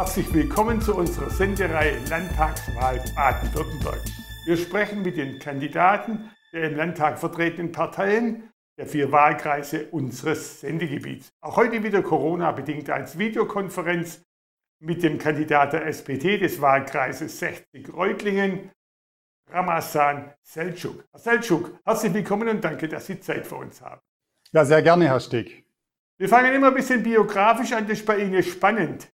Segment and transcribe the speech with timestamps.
[0.00, 4.00] Herzlich willkommen zu unserer Sendereihe Landtagswahl Baden-Württemberg.
[4.46, 11.28] Wir sprechen mit den Kandidaten der im Landtag vertretenen Parteien der vier Wahlkreise unseres Sendegebiets.
[11.42, 14.22] Auch heute wieder Corona-bedingt als Videokonferenz
[14.78, 18.70] mit dem Kandidat der SPD des Wahlkreises 60 Reutlingen,
[19.50, 21.04] Ramazan Selçuk.
[21.12, 24.00] Herr Selçuk, herzlich willkommen und danke, dass Sie Zeit für uns haben.
[24.52, 25.66] Ja, sehr gerne, Herr Stick.
[26.16, 29.06] Wir fangen immer ein bisschen biografisch an, das ist bei Ihnen spannend.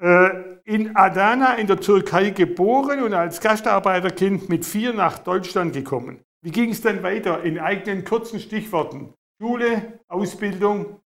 [0.00, 0.30] Äh,
[0.64, 6.24] in Adana in der Türkei geboren und als Gastarbeiterkind mit vier nach Deutschland gekommen.
[6.42, 9.12] Wie ging es dann weiter in eigenen kurzen Stichworten?
[9.38, 11.00] Schule, Ausbildung?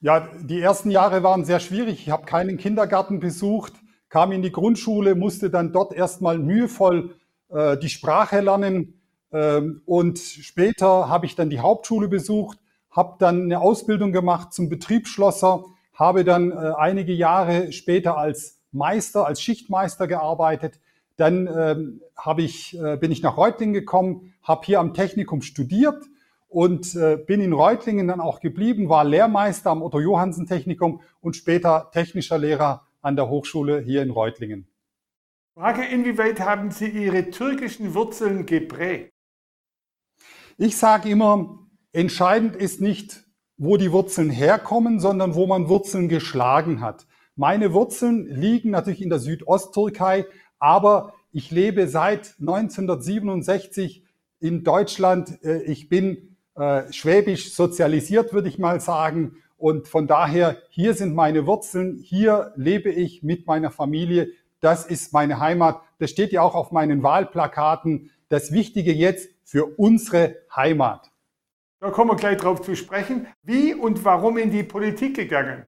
[0.00, 2.00] Ja, die ersten Jahre waren sehr schwierig.
[2.00, 3.74] Ich habe keinen Kindergarten besucht,
[4.08, 7.14] kam in die Grundschule, musste dann dort erstmal mühevoll
[7.50, 9.00] äh, die Sprache lernen.
[9.32, 12.58] Ähm, und später habe ich dann die Hauptschule besucht,
[12.90, 15.64] habe dann eine Ausbildung gemacht zum Betriebsschlosser,
[15.96, 20.78] habe dann äh, einige Jahre später als Meister, als Schichtmeister gearbeitet,
[21.16, 26.04] dann ähm, hab ich, äh, bin ich nach Reutlingen gekommen, habe hier am Technikum studiert
[26.48, 31.34] und äh, bin in Reutlingen dann auch geblieben, war Lehrmeister am Otto Johansen Technikum und
[31.34, 34.68] später technischer Lehrer an der Hochschule hier in Reutlingen.
[35.54, 39.10] Frage, inwieweit haben Sie Ihre türkischen Wurzeln geprägt?
[40.58, 43.25] Ich sage immer, entscheidend ist nicht,
[43.58, 47.06] wo die Wurzeln herkommen, sondern wo man Wurzeln geschlagen hat.
[47.34, 50.26] Meine Wurzeln liegen natürlich in der Südosttürkei,
[50.58, 54.04] aber ich lebe seit 1967
[54.40, 55.42] in Deutschland.
[55.44, 59.36] Äh, ich bin äh, schwäbisch sozialisiert, würde ich mal sagen.
[59.58, 64.28] Und von daher, hier sind meine Wurzeln, hier lebe ich mit meiner Familie.
[64.60, 65.80] Das ist meine Heimat.
[65.98, 68.10] Das steht ja auch auf meinen Wahlplakaten.
[68.28, 71.10] Das Wichtige jetzt für unsere Heimat.
[71.80, 73.26] Da kommen wir gleich drauf zu sprechen.
[73.42, 75.66] Wie und warum in die Politik gegangen?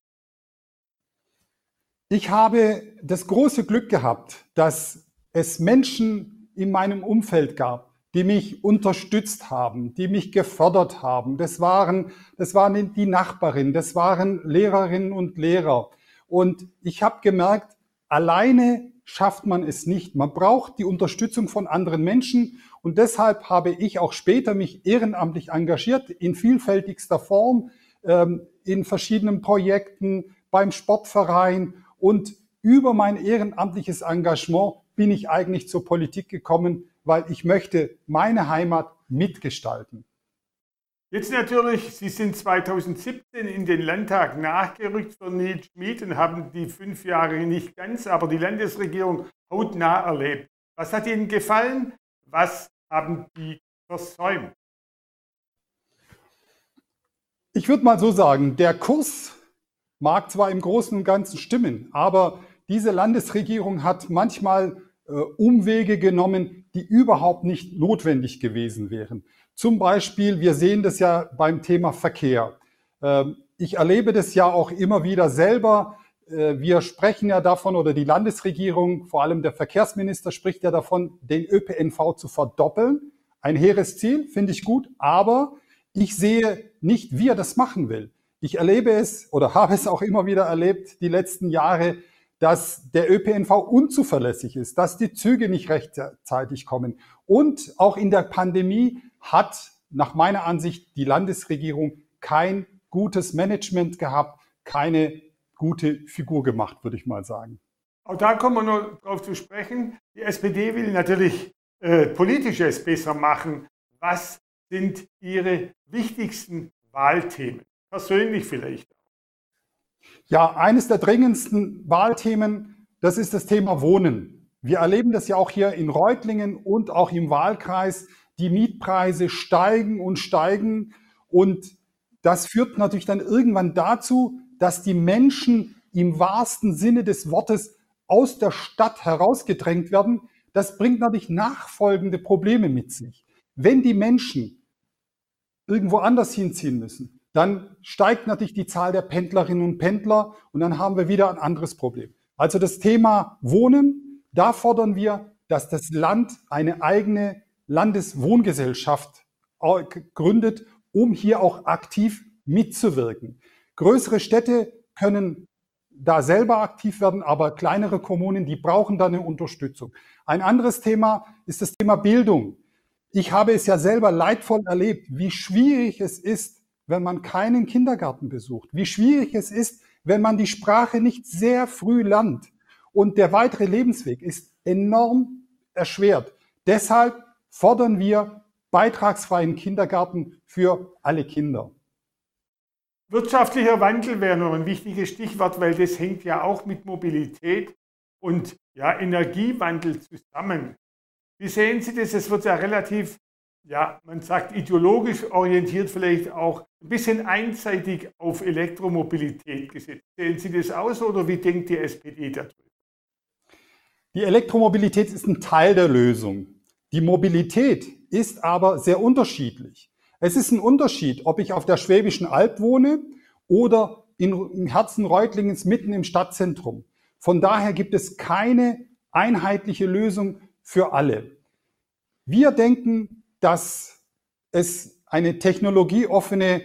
[2.08, 8.64] Ich habe das große Glück gehabt, dass es Menschen in meinem Umfeld gab, die mich
[8.64, 11.36] unterstützt haben, die mich gefördert haben.
[11.36, 15.90] Das waren, das waren die Nachbarinnen, das waren Lehrerinnen und Lehrer.
[16.26, 17.76] Und ich habe gemerkt,
[18.08, 20.14] alleine schafft man es nicht.
[20.16, 22.60] Man braucht die Unterstützung von anderen Menschen.
[22.82, 27.70] Und deshalb habe ich auch später mich ehrenamtlich engagiert in vielfältigster Form,
[28.04, 35.86] ähm, in verschiedenen Projekten, beim Sportverein und über mein ehrenamtliches Engagement bin ich eigentlich zur
[35.86, 40.04] Politik gekommen, weil ich möchte meine Heimat mitgestalten.
[41.10, 46.66] Jetzt natürlich, Sie sind 2017 in den Landtag nachgerückt für Nils Schmid und haben die
[46.66, 50.50] fünf Jahre nicht ganz, aber die Landesregierung hautnah erlebt.
[50.76, 51.94] Was hat Ihnen gefallen?
[52.26, 53.58] Was haben die
[53.90, 54.52] versäumt?
[57.54, 59.34] Ich würde mal so sagen, der Kurs
[60.00, 66.67] mag zwar im Großen und Ganzen stimmen, aber diese Landesregierung hat manchmal äh, Umwege genommen,
[66.78, 69.24] die überhaupt nicht notwendig gewesen wären.
[69.56, 72.56] Zum Beispiel, wir sehen das ja beim Thema Verkehr.
[73.02, 75.96] Ähm, ich erlebe das ja auch immer wieder selber.
[76.28, 81.18] Äh, wir sprechen ja davon, oder die Landesregierung, vor allem der Verkehrsminister spricht ja davon,
[81.20, 83.10] den ÖPNV zu verdoppeln.
[83.40, 85.54] Ein hehres Ziel, finde ich gut, aber
[85.92, 88.12] ich sehe nicht, wie er das machen will.
[88.38, 91.96] Ich erlebe es oder habe es auch immer wieder erlebt, die letzten Jahre,
[92.38, 97.00] dass der ÖPNV unzuverlässig ist, dass die Züge nicht rechtzeitig kommen.
[97.26, 104.40] Und auch in der Pandemie hat nach meiner Ansicht die Landesregierung kein gutes Management gehabt,
[104.64, 105.20] keine
[105.56, 107.58] gute Figur gemacht, würde ich mal sagen.
[108.04, 109.98] Auch da kommen wir noch darauf zu sprechen.
[110.14, 113.68] Die SPD will natürlich äh, politisches besser machen.
[114.00, 117.62] Was sind Ihre wichtigsten Wahlthemen?
[117.90, 118.88] persönlich vielleicht?
[120.30, 124.50] Ja, eines der dringendsten Wahlthemen, das ist das Thema Wohnen.
[124.60, 128.08] Wir erleben das ja auch hier in Reutlingen und auch im Wahlkreis.
[128.38, 130.92] Die Mietpreise steigen und steigen
[131.28, 131.66] und
[132.20, 137.76] das führt natürlich dann irgendwann dazu, dass die Menschen im wahrsten Sinne des Wortes
[138.06, 140.28] aus der Stadt herausgedrängt werden.
[140.52, 143.24] Das bringt natürlich nachfolgende Probleme mit sich.
[143.54, 144.62] Wenn die Menschen
[145.66, 150.78] irgendwo anders hinziehen müssen, dann steigt natürlich die Zahl der Pendlerinnen und Pendler und dann
[150.78, 152.14] haben wir wieder ein anderes Problem.
[152.36, 159.24] Also das Thema Wohnen, da fordern wir, dass das Land eine eigene Landeswohngesellschaft
[160.14, 163.40] gründet, um hier auch aktiv mitzuwirken.
[163.76, 165.46] Größere Städte können
[165.90, 169.92] da selber aktiv werden, aber kleinere Kommunen, die brauchen da eine Unterstützung.
[170.26, 172.56] Ein anderes Thema ist das Thema Bildung.
[173.10, 176.57] Ich habe es ja selber leidvoll erlebt, wie schwierig es ist,
[176.88, 181.66] wenn man keinen Kindergarten besucht, wie schwierig es ist, wenn man die Sprache nicht sehr
[181.66, 182.46] früh lernt.
[182.92, 186.34] Und der weitere Lebensweg ist enorm erschwert.
[186.66, 191.70] Deshalb fordern wir beitragsfreien Kindergarten für alle Kinder.
[193.10, 197.74] Wirtschaftlicher Wandel wäre noch ein wichtiges Stichwort, weil das hängt ja auch mit Mobilität
[198.20, 200.76] und ja, Energiewandel zusammen.
[201.38, 202.12] Wie sehen Sie das?
[202.12, 203.18] Es wird ja relativ,
[203.68, 210.04] ja, man sagt ideologisch orientiert vielleicht auch ein bisschen einseitig auf Elektromobilität gesetzt.
[210.16, 212.54] Sehen Sie das aus oder wie denkt die SPD darüber?
[214.14, 216.46] Die Elektromobilität ist ein Teil der Lösung.
[216.92, 219.90] Die Mobilität ist aber sehr unterschiedlich.
[220.18, 223.02] Es ist ein Unterschied, ob ich auf der Schwäbischen Alb wohne
[223.46, 226.84] oder im Herzen Reutlingens mitten im Stadtzentrum.
[227.18, 231.36] Von daher gibt es keine einheitliche Lösung für alle.
[232.24, 234.00] Wir denken, dass
[234.50, 236.62] es eine technologieoffene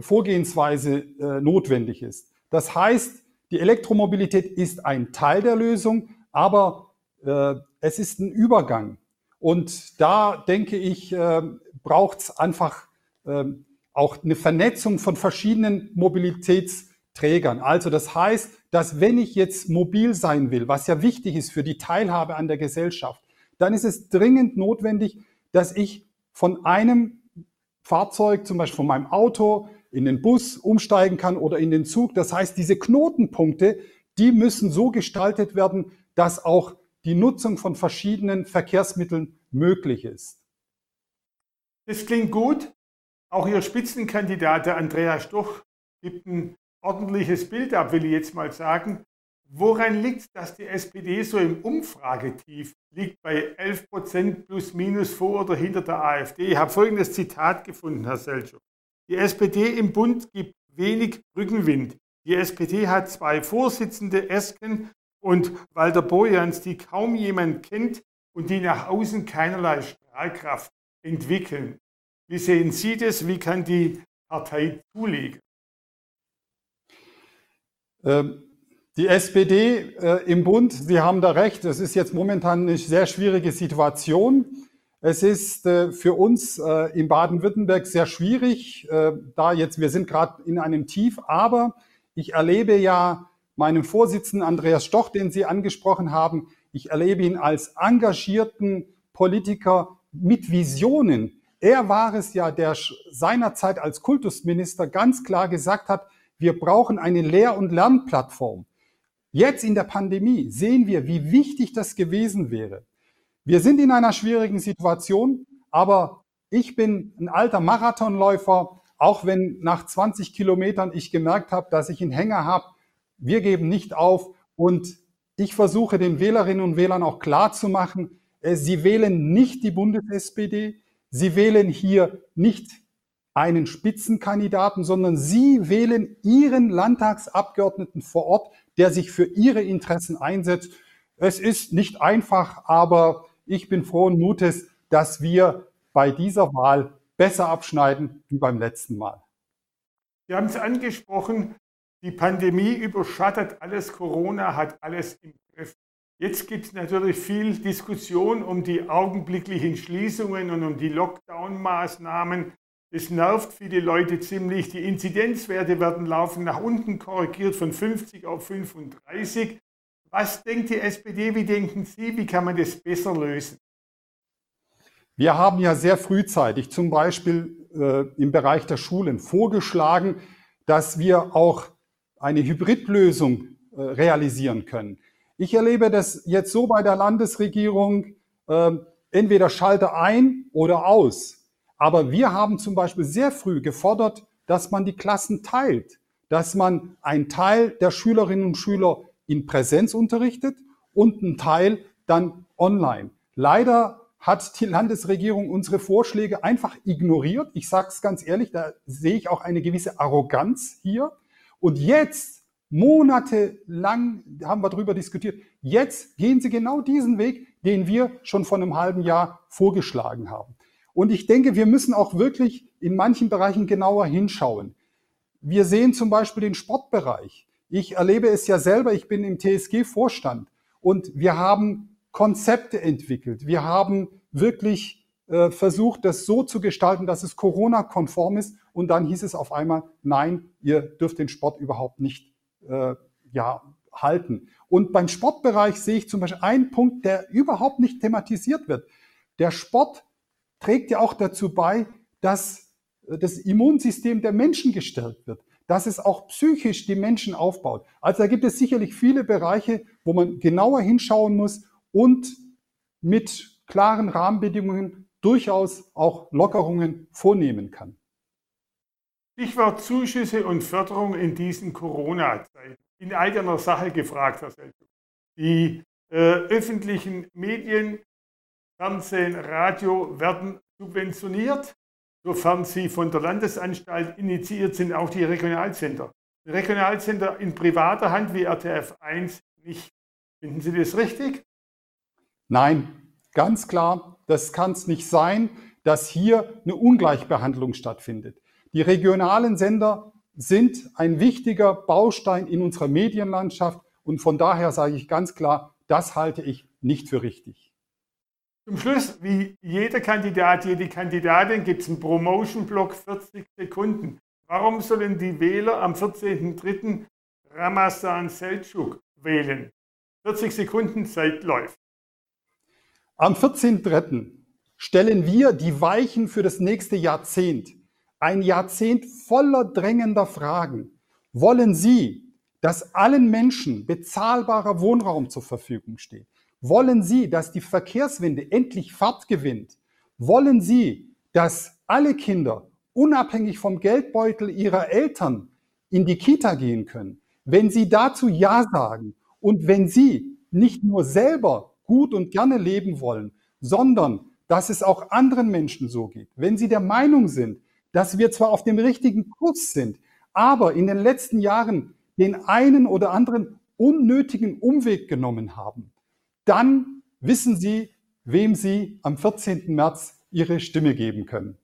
[0.00, 2.32] Vorgehensweise äh, notwendig ist.
[2.50, 6.90] Das heißt, die Elektromobilität ist ein Teil der Lösung, aber
[7.24, 8.98] äh, es ist ein Übergang.
[9.38, 11.42] Und da denke ich, äh,
[11.82, 12.88] braucht es einfach
[13.26, 17.60] ähm, auch eine Vernetzung von verschiedenen Mobilitätsträgern.
[17.60, 21.62] Also das heißt, dass wenn ich jetzt mobil sein will, was ja wichtig ist für
[21.62, 23.22] die Teilhabe an der Gesellschaft,
[23.58, 25.18] dann ist es dringend notwendig,
[25.52, 27.22] dass ich von einem
[27.82, 32.14] Fahrzeug, zum Beispiel von meinem Auto, in den Bus umsteigen kann oder in den Zug.
[32.14, 33.78] Das heißt, diese Knotenpunkte,
[34.18, 40.40] die müssen so gestaltet werden, dass auch die Nutzung von verschiedenen Verkehrsmitteln möglich ist.
[41.86, 42.72] Das klingt gut.
[43.30, 45.64] Auch Ihr Spitzenkandidat, Andreas Stoch,
[46.02, 49.04] gibt ein ordentliches Bild ab, will ich jetzt mal sagen.
[49.56, 55.14] Woran liegt es, dass die SPD so im Umfragetief liegt bei 11 Prozent plus minus
[55.14, 56.46] vor oder hinter der AfD?
[56.46, 58.60] Ich habe folgendes Zitat gefunden, Herr Selchow.
[59.08, 61.96] Die SPD im Bund gibt wenig Rückenwind.
[62.26, 64.90] Die SPD hat zwei Vorsitzende, Esken
[65.20, 68.02] und Walter Bojans, die kaum jemand kennt
[68.32, 70.72] und die nach außen keinerlei Strahlkraft
[71.02, 71.78] entwickeln.
[72.26, 73.28] Wie sehen Sie das?
[73.28, 75.38] Wie kann die Partei zulegen?
[78.02, 78.53] Ähm,
[78.96, 83.06] die SPD äh, im Bund, Sie haben da recht, es ist jetzt momentan eine sehr
[83.06, 84.46] schwierige Situation.
[85.00, 88.88] Es ist äh, für uns äh, in Baden-Württemberg sehr schwierig,
[89.36, 91.74] da jetzt, wir sind gerade in einem Tief, aber
[92.14, 97.74] ich erlebe ja meinen Vorsitzenden Andreas Stoch, den Sie angesprochen haben, ich erlebe ihn als
[97.80, 102.76] engagierten Politiker mit Visionen, er war es ja, der
[103.10, 106.06] seinerzeit als Kultusminister ganz klar gesagt hat,
[106.38, 108.66] wir brauchen eine Lehr- und Lernplattform.
[109.34, 112.84] Jetzt in der Pandemie sehen wir, wie wichtig das gewesen wäre.
[113.44, 119.86] Wir sind in einer schwierigen Situation, aber ich bin ein alter Marathonläufer, auch wenn nach
[119.86, 122.66] 20 Kilometern ich gemerkt habe, dass ich einen Hänger habe.
[123.18, 124.98] Wir geben nicht auf und
[125.34, 129.72] ich versuche den Wählerinnen und Wählern auch klar zu machen, äh, sie wählen nicht die
[129.72, 132.70] Bundes-SPD, Sie wählen hier nicht
[133.34, 140.72] einen Spitzenkandidaten, sondern Sie wählen Ihren Landtagsabgeordneten vor Ort, der sich für Ihre Interessen einsetzt.
[141.16, 147.48] Es ist nicht einfach, aber ich bin frohen Mutes, dass wir bei dieser Wahl besser
[147.48, 149.22] abschneiden wie beim letzten Mal.
[150.26, 151.54] Sie haben es angesprochen,
[152.02, 155.74] die Pandemie überschattet alles, Corona hat alles im Griff.
[156.18, 162.52] Jetzt gibt es natürlich viel Diskussion um die augenblicklichen Schließungen und um die Lockdown-Maßnahmen.
[162.94, 164.68] Das nervt viele Leute ziemlich.
[164.68, 169.58] Die Inzidenzwerte werden laufen nach unten korrigiert von 50 auf 35.
[170.12, 171.34] Was denkt die SPD?
[171.34, 172.16] Wie denken Sie?
[172.16, 173.58] Wie kann man das besser lösen?
[175.16, 180.20] Wir haben ja sehr frühzeitig zum Beispiel äh, im Bereich der Schulen vorgeschlagen,
[180.64, 181.64] dass wir auch
[182.20, 185.00] eine Hybridlösung äh, realisieren können.
[185.36, 188.14] Ich erlebe das jetzt so bei der Landesregierung,
[188.46, 188.70] äh,
[189.10, 191.43] entweder Schalter ein oder aus.
[191.76, 196.96] Aber wir haben zum Beispiel sehr früh gefordert, dass man die Klassen teilt, dass man
[197.02, 200.56] einen Teil der Schülerinnen und Schüler in Präsenz unterrichtet
[200.92, 203.10] und einen Teil dann online.
[203.34, 207.50] Leider hat die Landesregierung unsere Vorschläge einfach ignoriert.
[207.52, 211.12] Ich sage es ganz ehrlich, da sehe ich auch eine gewisse Arroganz hier.
[211.60, 215.40] Und jetzt Monatelang haben wir darüber diskutiert.
[215.60, 220.54] Jetzt gehen Sie genau diesen Weg, den wir schon vor einem halben Jahr vorgeschlagen haben.
[220.94, 224.74] Und ich denke, wir müssen auch wirklich in manchen Bereichen genauer hinschauen.
[225.40, 227.46] Wir sehen zum Beispiel den Sportbereich.
[227.68, 230.48] Ich erlebe es ja selber, ich bin im TSG-Vorstand
[230.80, 233.46] und wir haben Konzepte entwickelt.
[233.46, 238.56] Wir haben wirklich äh, versucht, das so zu gestalten, dass es Corona-konform ist.
[238.72, 242.32] Und dann hieß es auf einmal, nein, ihr dürft den Sport überhaupt nicht
[242.68, 242.94] äh,
[243.32, 244.48] ja, halten.
[244.68, 248.86] Und beim Sportbereich sehe ich zum Beispiel einen Punkt, der überhaupt nicht thematisiert wird.
[249.38, 250.04] Der Sport
[250.64, 251.86] trägt ja auch dazu bei,
[252.20, 252.74] dass
[253.06, 257.86] äh, das Immunsystem der Menschen gestärkt wird, dass es auch psychisch die Menschen aufbaut.
[258.00, 262.34] Also da gibt es sicherlich viele Bereiche, wo man genauer hinschauen muss und
[263.00, 267.96] mit klaren Rahmenbedingungen durchaus auch Lockerungen vornehmen kann.
[269.32, 272.76] Stichwort Zuschüsse und Förderung in diesen Corona-Zeiten.
[272.98, 274.88] In eigener Sache gefragt, Herr Selchuk.
[275.36, 277.98] Die äh, öffentlichen Medien,
[278.76, 281.76] Fernsehen, Radio werden subventioniert,
[282.24, 286.12] sofern sie von der Landesanstalt initiiert sind, auch die Regionalcenter.
[286.44, 289.92] Die Regionalcenter in privater Hand wie RTF 1 nicht.
[290.40, 291.44] Finden Sie das richtig?
[292.48, 292.88] Nein,
[293.32, 295.48] ganz klar, das kann es nicht sein,
[295.84, 298.38] dass hier eine Ungleichbehandlung stattfindet.
[298.72, 305.08] Die regionalen Sender sind ein wichtiger Baustein in unserer Medienlandschaft und von daher sage ich
[305.08, 307.73] ganz klar, das halte ich nicht für richtig.
[308.66, 314.20] Zum Schluss, wie jeder Kandidat, jede Kandidatin, gibt es einen Promotion-Block 40 Sekunden.
[314.46, 317.04] Warum sollen die Wähler am 14.03.
[317.50, 319.70] Ramazan Selçuk wählen?
[320.22, 321.78] 40 Sekunden Zeit läuft.
[323.16, 324.30] Am 14.03.
[324.78, 327.68] stellen wir die Weichen für das nächste Jahrzehnt.
[328.18, 330.98] Ein Jahrzehnt voller drängender Fragen.
[331.34, 336.33] Wollen Sie, dass allen Menschen bezahlbarer Wohnraum zur Verfügung steht?
[336.66, 339.76] Wollen Sie, dass die Verkehrswende endlich Fahrt gewinnt?
[340.16, 345.50] Wollen Sie, dass alle Kinder unabhängig vom Geldbeutel ihrer Eltern
[345.90, 347.20] in die Kita gehen können?
[347.44, 352.98] Wenn Sie dazu Ja sagen und wenn Sie nicht nur selber gut und gerne leben
[352.98, 357.60] wollen, sondern dass es auch anderen Menschen so geht, wenn Sie der Meinung sind,
[357.92, 360.00] dass wir zwar auf dem richtigen Kurs sind,
[360.32, 365.90] aber in den letzten Jahren den einen oder anderen unnötigen Umweg genommen haben,
[366.44, 367.90] dann wissen Sie,
[368.24, 369.74] wem Sie am 14.
[369.74, 371.58] März Ihre Stimme geben können.